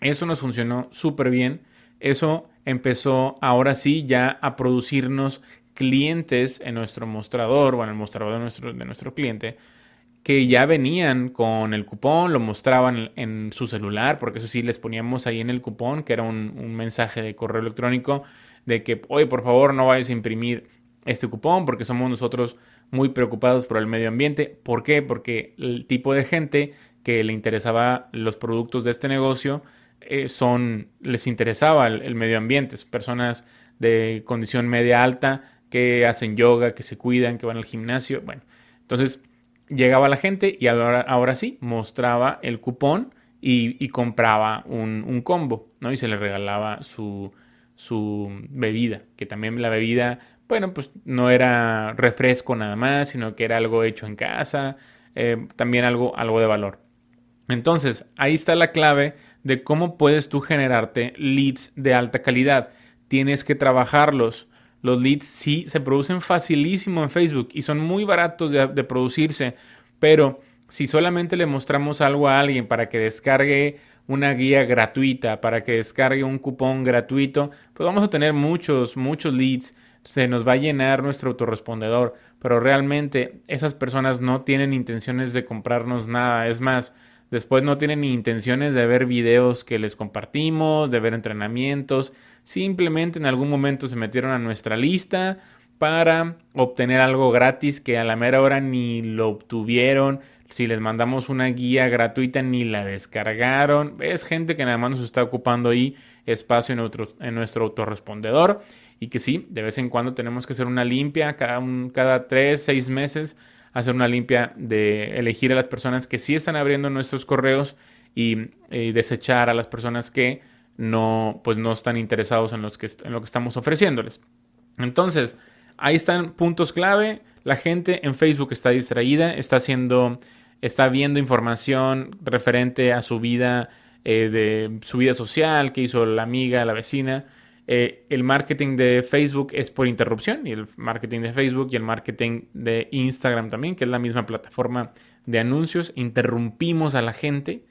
Eso 0.00 0.26
nos 0.26 0.40
funcionó 0.40 0.88
súper 0.90 1.30
bien 1.30 1.60
eso 2.02 2.48
empezó 2.64 3.38
ahora 3.40 3.74
sí 3.74 4.04
ya 4.06 4.38
a 4.42 4.56
producirnos 4.56 5.42
clientes 5.74 6.60
en 6.64 6.74
nuestro 6.74 7.06
mostrador 7.06 7.74
o 7.74 7.82
en 7.82 7.90
el 7.90 7.94
mostrador 7.94 8.34
de 8.34 8.40
nuestro, 8.40 8.72
de 8.72 8.84
nuestro 8.84 9.14
cliente 9.14 9.56
que 10.22 10.46
ya 10.46 10.66
venían 10.66 11.30
con 11.30 11.74
el 11.74 11.84
cupón, 11.84 12.32
lo 12.32 12.40
mostraban 12.40 13.10
en 13.16 13.52
su 13.52 13.66
celular, 13.66 14.18
porque 14.18 14.38
eso 14.38 14.48
sí 14.48 14.62
les 14.62 14.78
poníamos 14.78 15.26
ahí 15.26 15.40
en 15.40 15.50
el 15.50 15.60
cupón, 15.60 16.04
que 16.04 16.12
era 16.12 16.22
un, 16.22 16.74
mensaje 16.74 17.22
de 17.22 17.34
correo 17.34 17.60
electrónico 17.60 18.22
de 18.64 18.82
que, 18.84 19.02
oye, 19.08 19.26
por 19.26 19.42
favor, 19.42 19.74
no 19.74 19.86
vayas 19.86 20.08
a 20.08 20.12
imprimir 20.12 20.68
este 21.04 21.26
cupón, 21.28 21.64
porque 21.64 21.84
somos 21.84 22.08
nosotros 22.08 22.56
muy 22.92 23.08
preocupados 23.08 23.66
por 23.66 23.78
el 23.78 23.86
medio 23.86 24.08
ambiente. 24.08 24.56
¿Por 24.62 24.84
qué? 24.84 25.02
Porque 25.02 25.54
el 25.58 25.86
tipo 25.86 26.14
de 26.14 26.24
gente 26.24 26.74
que 27.02 27.24
le 27.24 27.32
interesaba 27.32 28.08
los 28.12 28.36
productos 28.36 28.84
de 28.84 28.92
este 28.92 29.08
negocio 29.08 29.62
eh, 30.08 30.28
son, 30.28 30.88
les 31.00 31.26
interesaba 31.26 31.86
el, 31.86 32.14
medio 32.14 32.38
ambiente, 32.38 32.76
personas 32.90 33.44
de 33.78 34.22
condición 34.24 34.68
media 34.68 35.02
alta 35.02 35.42
que 35.70 36.06
hacen 36.06 36.36
yoga, 36.36 36.74
que 36.74 36.82
se 36.82 36.98
cuidan, 36.98 37.38
que 37.38 37.46
van 37.46 37.56
al 37.56 37.64
gimnasio. 37.64 38.20
Bueno, 38.22 38.42
entonces 38.80 39.22
llegaba 39.68 40.08
la 40.08 40.16
gente 40.16 40.56
y 40.58 40.66
ahora, 40.66 41.00
ahora 41.00 41.34
sí 41.34 41.58
mostraba 41.60 42.38
el 42.42 42.60
cupón 42.60 43.14
y, 43.40 43.88
compraba 43.88 44.62
un, 44.66 45.22
combo, 45.22 45.72
¿no? 45.80 45.90
Y 45.90 45.96
se 45.96 46.06
le 46.06 46.16
regalaba 46.16 46.82
su, 46.82 47.32
su 47.74 48.30
bebida, 48.50 49.02
que 49.16 49.26
también 49.26 49.60
la 49.60 49.68
bebida, 49.68 50.20
bueno, 50.48 50.72
pues 50.72 50.90
no 51.04 51.28
era 51.28 51.92
refresco 51.94 52.54
nada 52.54 52.76
más, 52.76 53.08
sino 53.08 53.34
que 53.34 53.44
era 53.44 53.56
algo 53.56 53.82
hecho 53.82 54.06
en 54.06 54.14
casa, 54.14 54.76
eh, 55.16 55.48
también 55.56 55.84
algo, 55.84 56.16
algo 56.16 56.38
de 56.38 56.46
valor. 56.46 56.78
Entonces, 57.48 58.06
ahí 58.16 58.34
está 58.34 58.54
la 58.54 58.70
clave 58.70 59.14
de 59.42 59.62
cómo 59.62 59.96
puedes 59.96 60.28
tú 60.28 60.40
generarte 60.40 61.14
leads 61.16 61.72
de 61.76 61.94
alta 61.94 62.22
calidad. 62.22 62.70
Tienes 63.08 63.44
que 63.44 63.54
trabajarlos. 63.54 64.48
Los 64.82 65.00
leads 65.00 65.26
sí 65.26 65.64
se 65.68 65.80
producen 65.80 66.20
facilísimo 66.20 67.02
en 67.02 67.10
Facebook 67.10 67.48
y 67.52 67.62
son 67.62 67.78
muy 67.78 68.04
baratos 68.04 68.50
de, 68.50 68.66
de 68.66 68.84
producirse, 68.84 69.54
pero 69.98 70.40
si 70.68 70.86
solamente 70.86 71.36
le 71.36 71.46
mostramos 71.46 72.00
algo 72.00 72.28
a 72.28 72.40
alguien 72.40 72.66
para 72.66 72.88
que 72.88 72.98
descargue 72.98 73.78
una 74.06 74.32
guía 74.32 74.64
gratuita, 74.64 75.40
para 75.40 75.62
que 75.64 75.72
descargue 75.72 76.24
un 76.24 76.38
cupón 76.38 76.84
gratuito, 76.84 77.50
pues 77.74 77.84
vamos 77.86 78.02
a 78.02 78.10
tener 78.10 78.32
muchos, 78.32 78.96
muchos 78.96 79.34
leads. 79.34 79.74
Se 80.02 80.26
nos 80.26 80.46
va 80.46 80.52
a 80.52 80.56
llenar 80.56 81.02
nuestro 81.02 81.30
autorrespondedor, 81.30 82.14
pero 82.40 82.58
realmente 82.58 83.42
esas 83.46 83.74
personas 83.74 84.20
no 84.20 84.42
tienen 84.42 84.72
intenciones 84.72 85.32
de 85.32 85.44
comprarnos 85.44 86.08
nada. 86.08 86.48
Es 86.48 86.60
más, 86.60 86.92
después 87.32 87.64
no 87.64 87.78
tienen 87.78 88.02
ni 88.02 88.12
intenciones 88.12 88.74
de 88.74 88.86
ver 88.86 89.06
videos 89.06 89.64
que 89.64 89.80
les 89.80 89.96
compartimos, 89.96 90.90
de 90.90 91.00
ver 91.00 91.14
entrenamientos. 91.14 92.12
Simplemente 92.44 93.18
en 93.18 93.26
algún 93.26 93.50
momento 93.50 93.88
se 93.88 93.96
metieron 93.96 94.30
a 94.30 94.38
nuestra 94.38 94.76
lista 94.76 95.38
para 95.78 96.36
obtener 96.54 97.00
algo 97.00 97.32
gratis 97.32 97.80
que 97.80 97.98
a 97.98 98.04
la 98.04 98.14
mera 98.14 98.42
hora 98.42 98.60
ni 98.60 99.02
lo 99.02 99.30
obtuvieron, 99.30 100.20
si 100.50 100.66
les 100.66 100.78
mandamos 100.78 101.30
una 101.30 101.46
guía 101.46 101.88
gratuita 101.88 102.42
ni 102.42 102.64
la 102.64 102.84
descargaron. 102.84 103.96
Es 104.00 104.24
gente 104.24 104.54
que 104.54 104.66
nada 104.66 104.76
más 104.76 104.90
nos 104.90 105.00
está 105.00 105.22
ocupando 105.22 105.70
ahí 105.70 105.96
espacio 106.26 106.74
en, 106.74 106.80
otro, 106.80 107.08
en 107.18 107.34
nuestro 107.34 107.64
autorrespondedor 107.64 108.62
y 109.00 109.08
que 109.08 109.18
sí, 109.18 109.46
de 109.48 109.62
vez 109.62 109.78
en 109.78 109.88
cuando 109.88 110.12
tenemos 110.12 110.46
que 110.46 110.52
hacer 110.52 110.66
una 110.66 110.84
limpia, 110.84 111.36
cada, 111.36 111.58
un, 111.58 111.88
cada 111.88 112.28
tres, 112.28 112.62
seis 112.62 112.90
meses, 112.90 113.36
hacer 113.72 113.94
una 113.94 114.08
limpia 114.08 114.52
de 114.56 115.18
elegir 115.18 115.52
a 115.52 115.56
las 115.56 115.68
personas 115.68 116.06
que 116.06 116.18
sí 116.18 116.34
están 116.34 116.56
abriendo 116.56 116.90
nuestros 116.90 117.24
correos 117.24 117.76
y, 118.14 118.50
desechar 118.70 119.50
a 119.50 119.54
las 119.54 119.66
personas 119.66 120.10
que 120.10 120.40
no, 120.76 121.40
pues 121.44 121.58
no 121.58 121.72
están 121.72 121.96
interesados 121.96 122.52
en, 122.52 122.62
que, 122.78 122.88
en 123.04 123.12
lo 123.12 123.20
que 123.20 123.26
estamos 123.26 123.56
ofreciéndoles. 123.56 124.20
Entonces, 124.78 125.36
ahí 125.76 125.96
están 125.96 126.32
puntos 126.32 126.72
clave. 126.72 127.20
La 127.44 127.56
gente 127.56 128.06
en 128.06 128.14
Facebook 128.14 128.52
está 128.52 128.70
distraída, 128.70 129.34
está 129.34 129.56
haciendo 129.56 130.18
está 130.62 130.88
viendo 130.88 131.18
información 131.18 132.16
referente 132.22 132.92
a 132.92 133.02
su 133.02 133.20
vida, 133.20 133.68
eh, 134.04 134.30
de 134.30 134.78
su 134.86 134.98
vida 134.98 135.12
social, 135.12 135.72
que 135.72 135.82
hizo 135.82 136.06
la 136.06 136.22
amiga, 136.22 136.64
la 136.64 136.72
vecina. 136.72 137.26
Eh, 137.66 138.06
el 138.10 138.24
marketing 138.24 138.76
de 138.76 139.04
Facebook 139.08 139.50
es 139.52 139.70
por 139.70 139.86
interrupción 139.86 140.46
y 140.46 140.52
el 140.52 140.66
marketing 140.76 141.20
de 141.20 141.32
Facebook 141.32 141.68
y 141.70 141.76
el 141.76 141.82
marketing 141.82 142.42
de 142.52 142.88
Instagram 142.90 143.50
también, 143.50 143.76
que 143.76 143.84
es 143.84 143.90
la 143.90 143.98
misma 143.98 144.26
plataforma 144.26 144.92
de 145.26 145.38
anuncios. 145.38 145.92
Interrumpimos 145.94 146.94
a 146.94 147.02
la 147.02 147.12
gente. 147.12 147.64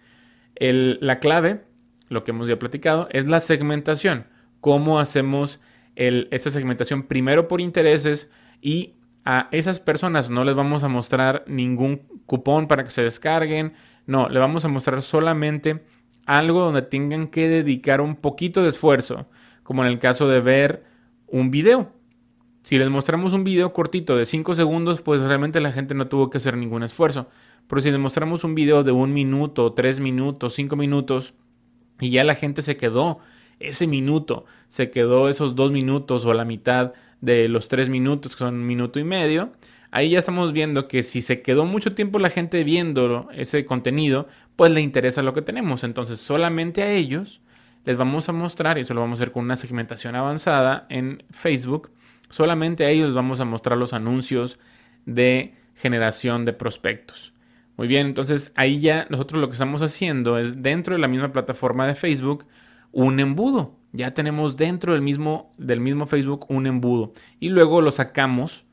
la 0.59 1.19
clave, 1.19 1.61
lo 2.09 2.23
que 2.23 2.31
hemos 2.31 2.47
ya 2.47 2.59
platicado, 2.59 3.07
es 3.11 3.25
la 3.25 3.39
segmentación. 3.39 4.27
¿Cómo 4.59 4.99
hacemos 4.99 5.59
esta 5.95 6.49
segmentación 6.49 7.03
primero 7.03 7.47
por 7.47 7.61
intereses 7.61 8.29
y 8.61 8.95
a 9.25 9.49
esas 9.51 9.79
personas 9.79 10.29
no 10.29 10.43
les 10.43 10.55
vamos 10.55 10.83
a 10.83 10.87
mostrar 10.87 11.43
ningún 11.47 11.97
cupón 12.25 12.67
para 12.67 12.83
que 12.83 12.91
se 12.91 13.03
descarguen. 13.03 13.73
No, 14.07 14.29
le 14.29 14.39
vamos 14.39 14.65
a 14.65 14.67
mostrar 14.67 15.01
solamente 15.01 15.83
algo 16.25 16.61
donde 16.61 16.81
tengan 16.81 17.27
que 17.27 17.47
dedicar 17.47 18.01
un 18.01 18.15
poquito 18.15 18.63
de 18.63 18.69
esfuerzo, 18.69 19.27
como 19.63 19.83
en 19.83 19.89
el 19.89 19.99
caso 19.99 20.27
de 20.27 20.41
ver 20.41 20.83
un 21.27 21.51
video. 21.51 21.91
Si 22.63 22.77
les 22.77 22.89
mostramos 22.89 23.33
un 23.33 23.43
video 23.43 23.73
cortito 23.73 24.15
de 24.15 24.25
5 24.25 24.53
segundos, 24.53 25.01
pues 25.01 25.21
realmente 25.21 25.59
la 25.61 25.71
gente 25.71 25.95
no 25.95 26.07
tuvo 26.07 26.29
que 26.29 26.37
hacer 26.37 26.55
ningún 26.57 26.83
esfuerzo. 26.83 27.27
Pero 27.67 27.81
si 27.81 27.89
les 27.89 27.99
mostramos 27.99 28.43
un 28.43 28.53
video 28.53 28.83
de 28.83 28.91
un 28.91 29.13
minuto, 29.13 29.71
tres 29.73 29.99
minutos, 29.99 30.53
cinco 30.53 30.75
minutos, 30.75 31.33
y 32.01 32.09
ya 32.09 32.23
la 32.23 32.35
gente 32.35 32.61
se 32.61 32.77
quedó 32.77 33.19
ese 33.59 33.87
minuto, 33.87 34.45
se 34.67 34.89
quedó 34.89 35.29
esos 35.29 35.55
dos 35.55 35.71
minutos 35.71 36.25
o 36.25 36.33
la 36.33 36.43
mitad 36.43 36.93
de 37.21 37.47
los 37.47 37.67
tres 37.67 37.89
minutos, 37.89 38.33
que 38.33 38.39
son 38.39 38.55
un 38.55 38.67
minuto 38.67 38.99
y 38.99 39.03
medio, 39.03 39.53
ahí 39.91 40.09
ya 40.09 40.19
estamos 40.19 40.51
viendo 40.51 40.87
que 40.87 41.01
si 41.03 41.21
se 41.21 41.41
quedó 41.41 41.65
mucho 41.65 41.93
tiempo 41.93 42.19
la 42.19 42.29
gente 42.29 42.63
viendo 42.63 43.29
ese 43.33 43.65
contenido, 43.65 44.27
pues 44.55 44.71
le 44.71 44.81
interesa 44.81 45.21
lo 45.21 45.33
que 45.33 45.41
tenemos. 45.41 45.83
Entonces 45.83 46.19
solamente 46.19 46.83
a 46.83 46.91
ellos 46.91 47.41
les 47.85 47.97
vamos 47.97 48.29
a 48.29 48.33
mostrar, 48.33 48.77
y 48.77 48.81
eso 48.81 48.93
lo 48.93 49.01
vamos 49.01 49.19
a 49.19 49.23
hacer 49.23 49.33
con 49.33 49.45
una 49.45 49.55
segmentación 49.55 50.15
avanzada 50.15 50.85
en 50.89 51.23
Facebook, 51.31 51.91
solamente 52.29 52.85
a 52.85 52.89
ellos 52.89 53.13
vamos 53.13 53.39
a 53.39 53.45
mostrar 53.45 53.77
los 53.77 53.93
anuncios 53.93 54.59
de 55.05 55.55
generación 55.75 56.45
de 56.45 56.53
prospectos. 56.53 57.33
Muy 57.77 57.87
bien, 57.87 58.07
entonces 58.07 58.51
ahí 58.55 58.79
ya 58.79 59.07
nosotros 59.09 59.41
lo 59.41 59.47
que 59.47 59.53
estamos 59.53 59.81
haciendo 59.81 60.37
es 60.37 60.61
dentro 60.61 60.95
de 60.95 61.01
la 61.01 61.07
misma 61.07 61.31
plataforma 61.31 61.87
de 61.87 61.95
Facebook 61.95 62.45
un 62.91 63.19
embudo 63.19 63.81
ya 63.93 64.13
tenemos 64.13 64.57
dentro 64.57 64.93
del 64.93 65.01
mismo, 65.01 65.53
del 65.57 65.79
mismo 65.79 66.05
Facebook 66.05 66.45
un 66.49 66.65
embudo. 66.65 67.11
Y 67.39 67.49
luego 67.49 67.81
lo 67.81 67.91
sacamos 67.91 68.65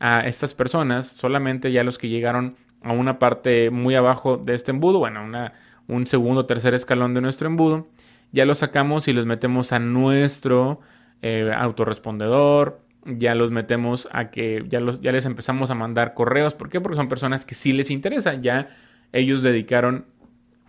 a 0.00 0.26
estas 0.26 0.54
personas, 0.54 1.06
solamente 1.06 1.72
ya 1.72 1.84
los 1.84 1.98
que 1.98 2.08
llegaron 2.08 2.56
a 2.82 2.92
una 2.92 3.18
parte 3.18 3.70
muy 3.70 3.94
abajo 3.94 4.38
de 4.38 4.54
este 4.54 4.72
embudo, 4.72 4.98
bueno, 4.98 5.22
una, 5.22 5.52
un 5.86 6.06
segundo 6.06 6.40
o 6.40 6.46
tercer 6.46 6.74
escalón 6.74 7.14
de 7.14 7.20
nuestro 7.20 7.46
embudo, 7.48 7.86
ya 8.32 8.44
los 8.44 8.58
sacamos 8.58 9.08
y 9.08 9.12
los 9.12 9.26
metemos 9.26 9.72
a 9.72 9.78
nuestro 9.78 10.80
eh, 11.20 11.52
autorrespondedor, 11.54 12.80
ya 13.04 13.34
los 13.34 13.50
metemos 13.50 14.08
a 14.12 14.30
que 14.30 14.64
ya, 14.68 14.80
los, 14.80 15.00
ya 15.00 15.12
les 15.12 15.26
empezamos 15.26 15.70
a 15.70 15.74
mandar 15.74 16.14
correos. 16.14 16.54
¿Por 16.54 16.68
qué? 16.68 16.80
Porque 16.80 16.96
son 16.96 17.08
personas 17.08 17.44
que 17.44 17.54
sí 17.54 17.72
les 17.72 17.90
interesa, 17.90 18.34
ya 18.34 18.70
ellos 19.12 19.42
dedicaron 19.42 20.06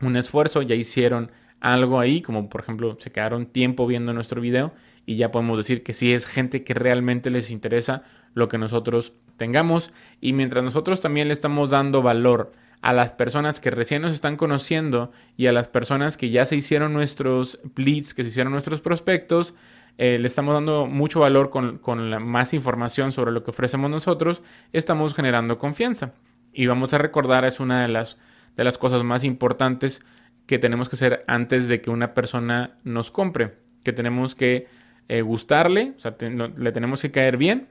un 0.01 0.17
esfuerzo, 0.17 0.61
ya 0.61 0.75
hicieron 0.75 1.31
algo 1.59 1.99
ahí, 1.99 2.21
como 2.21 2.49
por 2.49 2.61
ejemplo 2.61 2.97
se 2.99 3.11
quedaron 3.11 3.45
tiempo 3.45 3.87
viendo 3.87 4.13
nuestro 4.13 4.41
video 4.41 4.73
y 5.05 5.15
ya 5.15 5.31
podemos 5.31 5.57
decir 5.57 5.81
que 5.83 5.93
sí 5.93 6.11
es 6.11 6.25
gente 6.25 6.63
que 6.63 6.73
realmente 6.73 7.29
les 7.29 7.51
interesa 7.51 8.03
lo 8.33 8.49
que 8.49 8.57
nosotros 8.57 9.13
tengamos 9.37 9.93
y 10.19 10.33
mientras 10.33 10.63
nosotros 10.63 10.99
también 10.99 11.29
le 11.29 11.33
estamos 11.33 11.69
dando 11.69 12.01
valor 12.01 12.51
a 12.83 12.91
las 12.91 13.13
personas 13.13 13.61
que 13.61 13.71
recién 13.71 14.01
nos 14.01 14.13
están 14.13 14.35
conociendo 14.35 15.13
y 15.37 15.47
a 15.47 15.53
las 15.53 15.69
personas 15.69 16.17
que 16.17 16.29
ya 16.29 16.43
se 16.43 16.57
hicieron 16.57 16.91
nuestros 16.91 17.59
leads, 17.77 18.13
que 18.13 18.23
se 18.23 18.29
hicieron 18.29 18.51
nuestros 18.51 18.81
prospectos, 18.81 19.55
eh, 19.97 20.17
le 20.19 20.27
estamos 20.27 20.53
dando 20.53 20.85
mucho 20.85 21.21
valor 21.21 21.49
con, 21.49 21.77
con 21.77 22.11
la 22.11 22.19
más 22.19 22.53
información 22.53 23.13
sobre 23.13 23.31
lo 23.31 23.41
que 23.41 23.51
ofrecemos 23.51 23.89
nosotros, 23.89 24.43
estamos 24.73 25.15
generando 25.15 25.57
confianza. 25.57 26.13
Y 26.51 26.65
vamos 26.65 26.93
a 26.93 26.97
recordar, 26.97 27.45
es 27.45 27.61
una 27.61 27.83
de 27.83 27.87
las, 27.87 28.19
de 28.57 28.65
las 28.65 28.77
cosas 28.77 29.01
más 29.03 29.23
importantes 29.23 30.01
que 30.45 30.59
tenemos 30.59 30.89
que 30.89 30.97
hacer 30.97 31.21
antes 31.25 31.69
de 31.69 31.79
que 31.79 31.89
una 31.89 32.13
persona 32.13 32.79
nos 32.83 33.11
compre, 33.11 33.53
que 33.85 33.93
tenemos 33.93 34.35
que 34.35 34.67
eh, 35.07 35.21
gustarle, 35.21 35.93
o 35.95 35.99
sea, 36.01 36.17
le 36.19 36.71
tenemos 36.73 37.01
que 37.01 37.11
caer 37.11 37.37
bien, 37.37 37.69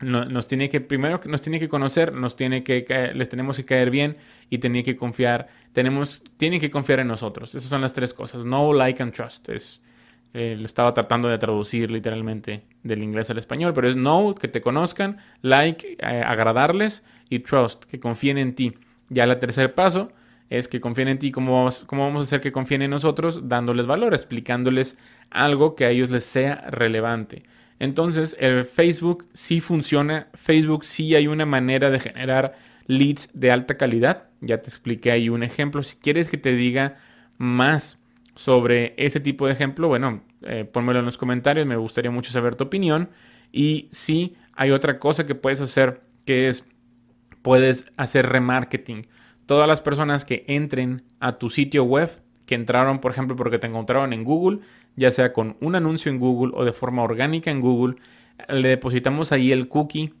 nos 0.00 0.46
tiene 0.46 0.68
que, 0.68 0.80
primero 0.80 1.20
nos 1.26 1.40
tiene 1.40 1.58
que 1.58 1.68
conocer, 1.68 2.12
nos 2.12 2.36
tiene 2.36 2.62
que, 2.62 3.12
les 3.14 3.28
tenemos 3.28 3.56
que 3.56 3.64
caer 3.64 3.90
bien 3.90 4.16
y 4.50 4.58
tiene 4.58 4.84
que 4.84 4.96
confiar, 4.96 5.48
tenemos, 5.72 6.22
tienen 6.36 6.60
que 6.60 6.70
confiar 6.70 7.00
en 7.00 7.08
nosotros. 7.08 7.54
Esas 7.54 7.70
son 7.70 7.80
las 7.80 7.92
tres 7.92 8.12
cosas, 8.12 8.44
no 8.44 8.72
like 8.72 9.02
and 9.02 9.12
trust. 9.12 9.48
Es, 9.48 9.80
eh, 10.34 10.54
lo 10.58 10.66
estaba 10.66 10.92
tratando 10.92 11.28
de 11.28 11.38
traducir 11.38 11.90
literalmente 11.90 12.62
del 12.82 13.02
inglés 13.02 13.30
al 13.30 13.38
español, 13.38 13.72
pero 13.72 13.88
es 13.88 13.96
no, 13.96 14.34
que 14.34 14.48
te 14.48 14.60
conozcan, 14.60 15.16
like, 15.40 15.96
eh, 15.98 16.22
agradarles 16.26 17.02
y 17.30 17.38
trust, 17.38 17.84
que 17.84 17.98
confíen 17.98 18.36
en 18.36 18.54
ti. 18.54 18.74
Ya 19.08 19.24
el 19.24 19.38
tercer 19.38 19.72
paso 19.74 20.12
es 20.50 20.68
que 20.68 20.80
confíen 20.80 21.08
en 21.08 21.18
ti, 21.18 21.32
¿cómo 21.32 21.54
vamos, 21.54 21.84
¿cómo 21.86 22.02
vamos 22.02 22.20
a 22.20 22.24
hacer 22.24 22.40
que 22.42 22.52
confíen 22.52 22.82
en 22.82 22.90
nosotros? 22.90 23.48
Dándoles 23.48 23.86
valor, 23.86 24.12
explicándoles 24.12 24.98
algo 25.30 25.74
que 25.74 25.86
a 25.86 25.90
ellos 25.90 26.10
les 26.10 26.24
sea 26.24 26.56
relevante. 26.70 27.44
Entonces, 27.78 28.36
el 28.38 28.64
Facebook 28.64 29.26
sí 29.32 29.60
funciona, 29.60 30.28
Facebook 30.34 30.84
sí 30.84 31.14
hay 31.14 31.26
una 31.26 31.46
manera 31.46 31.90
de 31.90 32.00
generar 32.00 32.54
leads 32.86 33.28
de 33.34 33.50
alta 33.50 33.76
calidad. 33.76 34.28
Ya 34.40 34.62
te 34.62 34.68
expliqué 34.68 35.10
ahí 35.10 35.28
un 35.28 35.42
ejemplo. 35.42 35.82
Si 35.82 35.96
quieres 35.96 36.28
que 36.28 36.38
te 36.38 36.54
diga 36.54 36.96
más 37.38 38.02
sobre 38.34 38.94
ese 38.96 39.20
tipo 39.20 39.46
de 39.46 39.52
ejemplo, 39.52 39.88
bueno, 39.88 40.22
eh, 40.42 40.70
en 40.74 41.04
los 41.04 41.18
comentarios, 41.18 41.66
me 41.66 41.76
gustaría 41.76 42.10
mucho 42.10 42.30
saber 42.30 42.54
tu 42.54 42.64
opinión. 42.64 43.10
Y 43.52 43.88
sí, 43.92 44.36
hay 44.52 44.70
otra 44.70 44.98
cosa 44.98 45.26
que 45.26 45.34
puedes 45.34 45.60
hacer, 45.60 46.02
que 46.24 46.48
es, 46.48 46.64
puedes 47.42 47.86
hacer 47.96 48.26
remarketing 48.26 49.06
todas 49.46 49.68
las 49.68 49.80
personas 49.80 50.24
que 50.24 50.44
entren 50.48 51.04
a 51.20 51.38
tu 51.38 51.48
sitio 51.48 51.84
web, 51.84 52.10
que 52.46 52.54
entraron, 52.54 53.00
por 53.00 53.10
ejemplo, 53.12 53.36
porque 53.36 53.58
te 53.58 53.66
encontraron 53.66 54.12
en 54.12 54.24
Google, 54.24 54.60
ya 54.94 55.10
sea 55.10 55.32
con 55.32 55.56
un 55.60 55.74
anuncio 55.74 56.10
en 56.10 56.18
Google 56.18 56.52
o 56.54 56.64
de 56.64 56.72
forma 56.72 57.02
orgánica 57.02 57.50
en 57.50 57.60
Google, 57.60 57.96
le 58.48 58.68
depositamos 58.68 59.32
ahí 59.32 59.52
el 59.52 59.68
cookie 59.68 60.14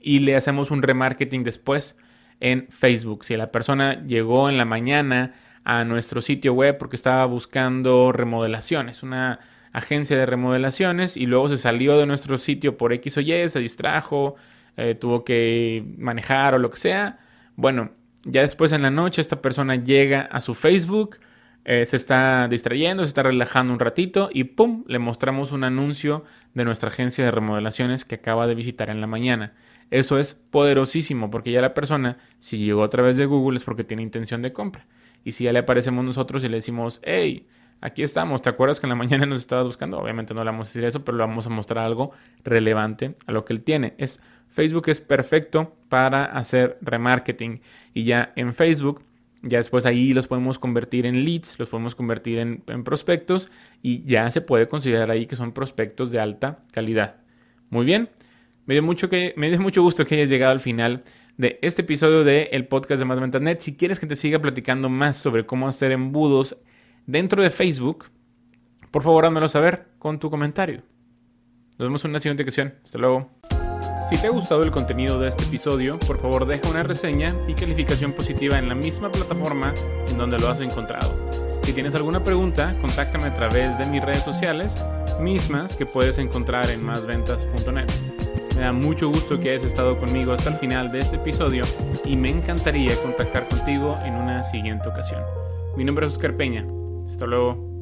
y 0.00 0.20
le 0.20 0.36
hacemos 0.36 0.70
un 0.70 0.82
remarketing 0.82 1.44
después 1.44 1.98
en 2.40 2.66
Facebook. 2.70 3.24
Si 3.24 3.36
la 3.36 3.50
persona 3.50 4.04
llegó 4.06 4.48
en 4.48 4.56
la 4.56 4.64
mañana 4.64 5.34
a 5.64 5.84
nuestro 5.84 6.20
sitio 6.20 6.54
web 6.54 6.78
porque 6.78 6.96
estaba 6.96 7.24
buscando 7.26 8.12
remodelaciones, 8.12 9.02
una 9.02 9.40
agencia 9.72 10.16
de 10.16 10.24
remodelaciones 10.24 11.16
y 11.16 11.26
luego 11.26 11.48
se 11.48 11.58
salió 11.58 11.98
de 11.98 12.06
nuestro 12.06 12.38
sitio 12.38 12.76
por 12.78 12.92
X 12.92 13.18
o 13.18 13.20
Y, 13.20 13.48
se 13.48 13.60
distrajo, 13.60 14.36
eh, 14.76 14.94
tuvo 14.94 15.24
que 15.24 15.84
manejar 15.98 16.54
o 16.54 16.58
lo 16.58 16.70
que 16.70 16.78
sea, 16.78 17.18
bueno, 17.56 17.90
ya 18.24 18.42
después 18.42 18.72
en 18.72 18.82
la 18.82 18.90
noche 18.90 19.20
esta 19.20 19.40
persona 19.42 19.76
llega 19.76 20.22
a 20.22 20.40
su 20.40 20.54
Facebook, 20.54 21.18
eh, 21.68 21.84
se 21.84 21.96
está 21.96 22.46
distrayendo, 22.46 23.02
se 23.02 23.08
está 23.08 23.24
relajando 23.24 23.72
un 23.72 23.80
ratito 23.80 24.30
y 24.32 24.44
¡pum! 24.44 24.84
le 24.86 25.00
mostramos 25.00 25.50
un 25.50 25.64
anuncio 25.64 26.22
de 26.54 26.64
nuestra 26.64 26.90
agencia 26.90 27.24
de 27.24 27.32
remodelaciones 27.32 28.04
que 28.04 28.14
acaba 28.14 28.46
de 28.46 28.54
visitar 28.54 28.88
en 28.88 29.00
la 29.00 29.08
mañana. 29.08 29.52
Eso 29.90 30.20
es 30.20 30.34
poderosísimo 30.34 31.28
porque 31.28 31.50
ya 31.50 31.60
la 31.60 31.74
persona, 31.74 32.18
si 32.38 32.58
llegó 32.58 32.84
a 32.84 32.88
través 32.88 33.16
de 33.16 33.26
Google 33.26 33.56
es 33.56 33.64
porque 33.64 33.82
tiene 33.82 34.04
intención 34.04 34.42
de 34.42 34.52
compra. 34.52 34.86
Y 35.24 35.32
si 35.32 35.42
ya 35.42 35.52
le 35.52 35.58
aparecemos 35.58 36.04
nosotros 36.04 36.44
y 36.44 36.48
le 36.48 36.58
decimos, 36.58 37.00
hey, 37.02 37.48
aquí 37.80 38.04
estamos, 38.04 38.42
¿te 38.42 38.48
acuerdas 38.48 38.78
que 38.78 38.86
en 38.86 38.90
la 38.90 38.94
mañana 39.04 39.26
nos 39.26 39.40
estabas 39.40 39.66
buscando? 39.66 39.98
Obviamente 39.98 40.34
no 40.34 40.44
le 40.44 40.52
vamos 40.52 40.68
a 40.68 40.70
decir 40.70 40.84
eso, 40.84 41.04
pero 41.04 41.18
le 41.18 41.24
vamos 41.24 41.48
a 41.48 41.50
mostrar 41.50 41.84
algo 41.84 42.12
relevante 42.44 43.16
a 43.26 43.32
lo 43.32 43.44
que 43.44 43.52
él 43.52 43.64
tiene. 43.64 43.94
Es, 43.98 44.20
Facebook 44.46 44.88
es 44.88 45.00
perfecto 45.00 45.74
para 45.88 46.26
hacer 46.26 46.78
remarketing 46.80 47.60
y 47.92 48.04
ya 48.04 48.32
en 48.36 48.54
Facebook 48.54 49.02
ya 49.46 49.58
después 49.58 49.86
ahí 49.86 50.12
los 50.12 50.26
podemos 50.26 50.58
convertir 50.58 51.06
en 51.06 51.24
leads, 51.24 51.58
los 51.58 51.68
podemos 51.68 51.94
convertir 51.94 52.38
en, 52.38 52.84
prospectos 52.84 53.50
y 53.82 54.04
ya 54.04 54.30
se 54.30 54.40
puede 54.40 54.68
considerar 54.68 55.10
ahí 55.10 55.26
que 55.26 55.36
son 55.36 55.52
prospectos 55.52 56.10
de 56.10 56.20
alta 56.20 56.60
calidad. 56.72 57.16
Muy 57.70 57.84
bien, 57.84 58.10
me 58.66 58.74
dio 58.74 58.82
mucho, 58.82 59.08
que, 59.08 59.34
me 59.36 59.48
dio 59.48 59.60
mucho 59.60 59.82
gusto 59.82 60.04
que 60.04 60.16
hayas 60.16 60.28
llegado 60.28 60.52
al 60.52 60.60
final 60.60 61.04
de 61.36 61.58
este 61.62 61.82
episodio 61.82 62.24
del 62.24 62.48
el 62.52 62.66
podcast 62.66 62.98
de 62.98 63.04
Más 63.04 63.20
Ventas 63.20 63.42
Net. 63.42 63.60
Si 63.60 63.76
quieres 63.76 64.00
que 64.00 64.06
te 64.06 64.16
siga 64.16 64.40
platicando 64.40 64.88
más 64.88 65.16
sobre 65.16 65.46
cómo 65.46 65.68
hacer 65.68 65.92
embudos 65.92 66.56
dentro 67.06 67.42
de 67.42 67.50
Facebook, 67.50 68.06
por 68.90 69.02
favor 69.02 69.26
házmelo 69.26 69.48
saber 69.48 69.88
con 69.98 70.18
tu 70.18 70.30
comentario. 70.30 70.82
Nos 71.78 71.88
vemos 71.88 72.04
en 72.04 72.10
una 72.10 72.20
siguiente 72.20 72.42
ocasión. 72.42 72.74
Hasta 72.82 72.98
luego. 72.98 73.30
Si 74.08 74.16
te 74.16 74.28
ha 74.28 74.30
gustado 74.30 74.62
el 74.62 74.70
contenido 74.70 75.18
de 75.18 75.28
este 75.28 75.42
episodio, 75.42 75.98
por 75.98 76.18
favor 76.18 76.46
deja 76.46 76.68
una 76.70 76.84
reseña 76.84 77.34
y 77.48 77.54
calificación 77.54 78.12
positiva 78.12 78.56
en 78.56 78.68
la 78.68 78.76
misma 78.76 79.10
plataforma 79.10 79.74
en 80.08 80.16
donde 80.16 80.38
lo 80.38 80.48
has 80.48 80.60
encontrado. 80.60 81.12
Si 81.64 81.72
tienes 81.72 81.92
alguna 81.96 82.22
pregunta, 82.22 82.72
contáctame 82.80 83.24
a 83.24 83.34
través 83.34 83.76
de 83.78 83.86
mis 83.86 84.04
redes 84.04 84.22
sociales, 84.22 84.74
mismas 85.20 85.74
que 85.74 85.86
puedes 85.86 86.18
encontrar 86.18 86.70
en 86.70 86.84
másventas.net. 86.84 87.90
Me 88.54 88.60
da 88.60 88.72
mucho 88.72 89.08
gusto 89.08 89.40
que 89.40 89.50
hayas 89.50 89.64
estado 89.64 89.98
conmigo 89.98 90.32
hasta 90.32 90.50
el 90.50 90.56
final 90.56 90.92
de 90.92 91.00
este 91.00 91.16
episodio 91.16 91.64
y 92.04 92.16
me 92.16 92.30
encantaría 92.30 92.94
contactar 93.02 93.48
contigo 93.48 93.96
en 94.04 94.14
una 94.14 94.44
siguiente 94.44 94.88
ocasión. 94.88 95.22
Mi 95.76 95.82
nombre 95.82 96.06
es 96.06 96.12
Oscar 96.12 96.36
Peña. 96.36 96.64
Hasta 97.08 97.26
luego. 97.26 97.75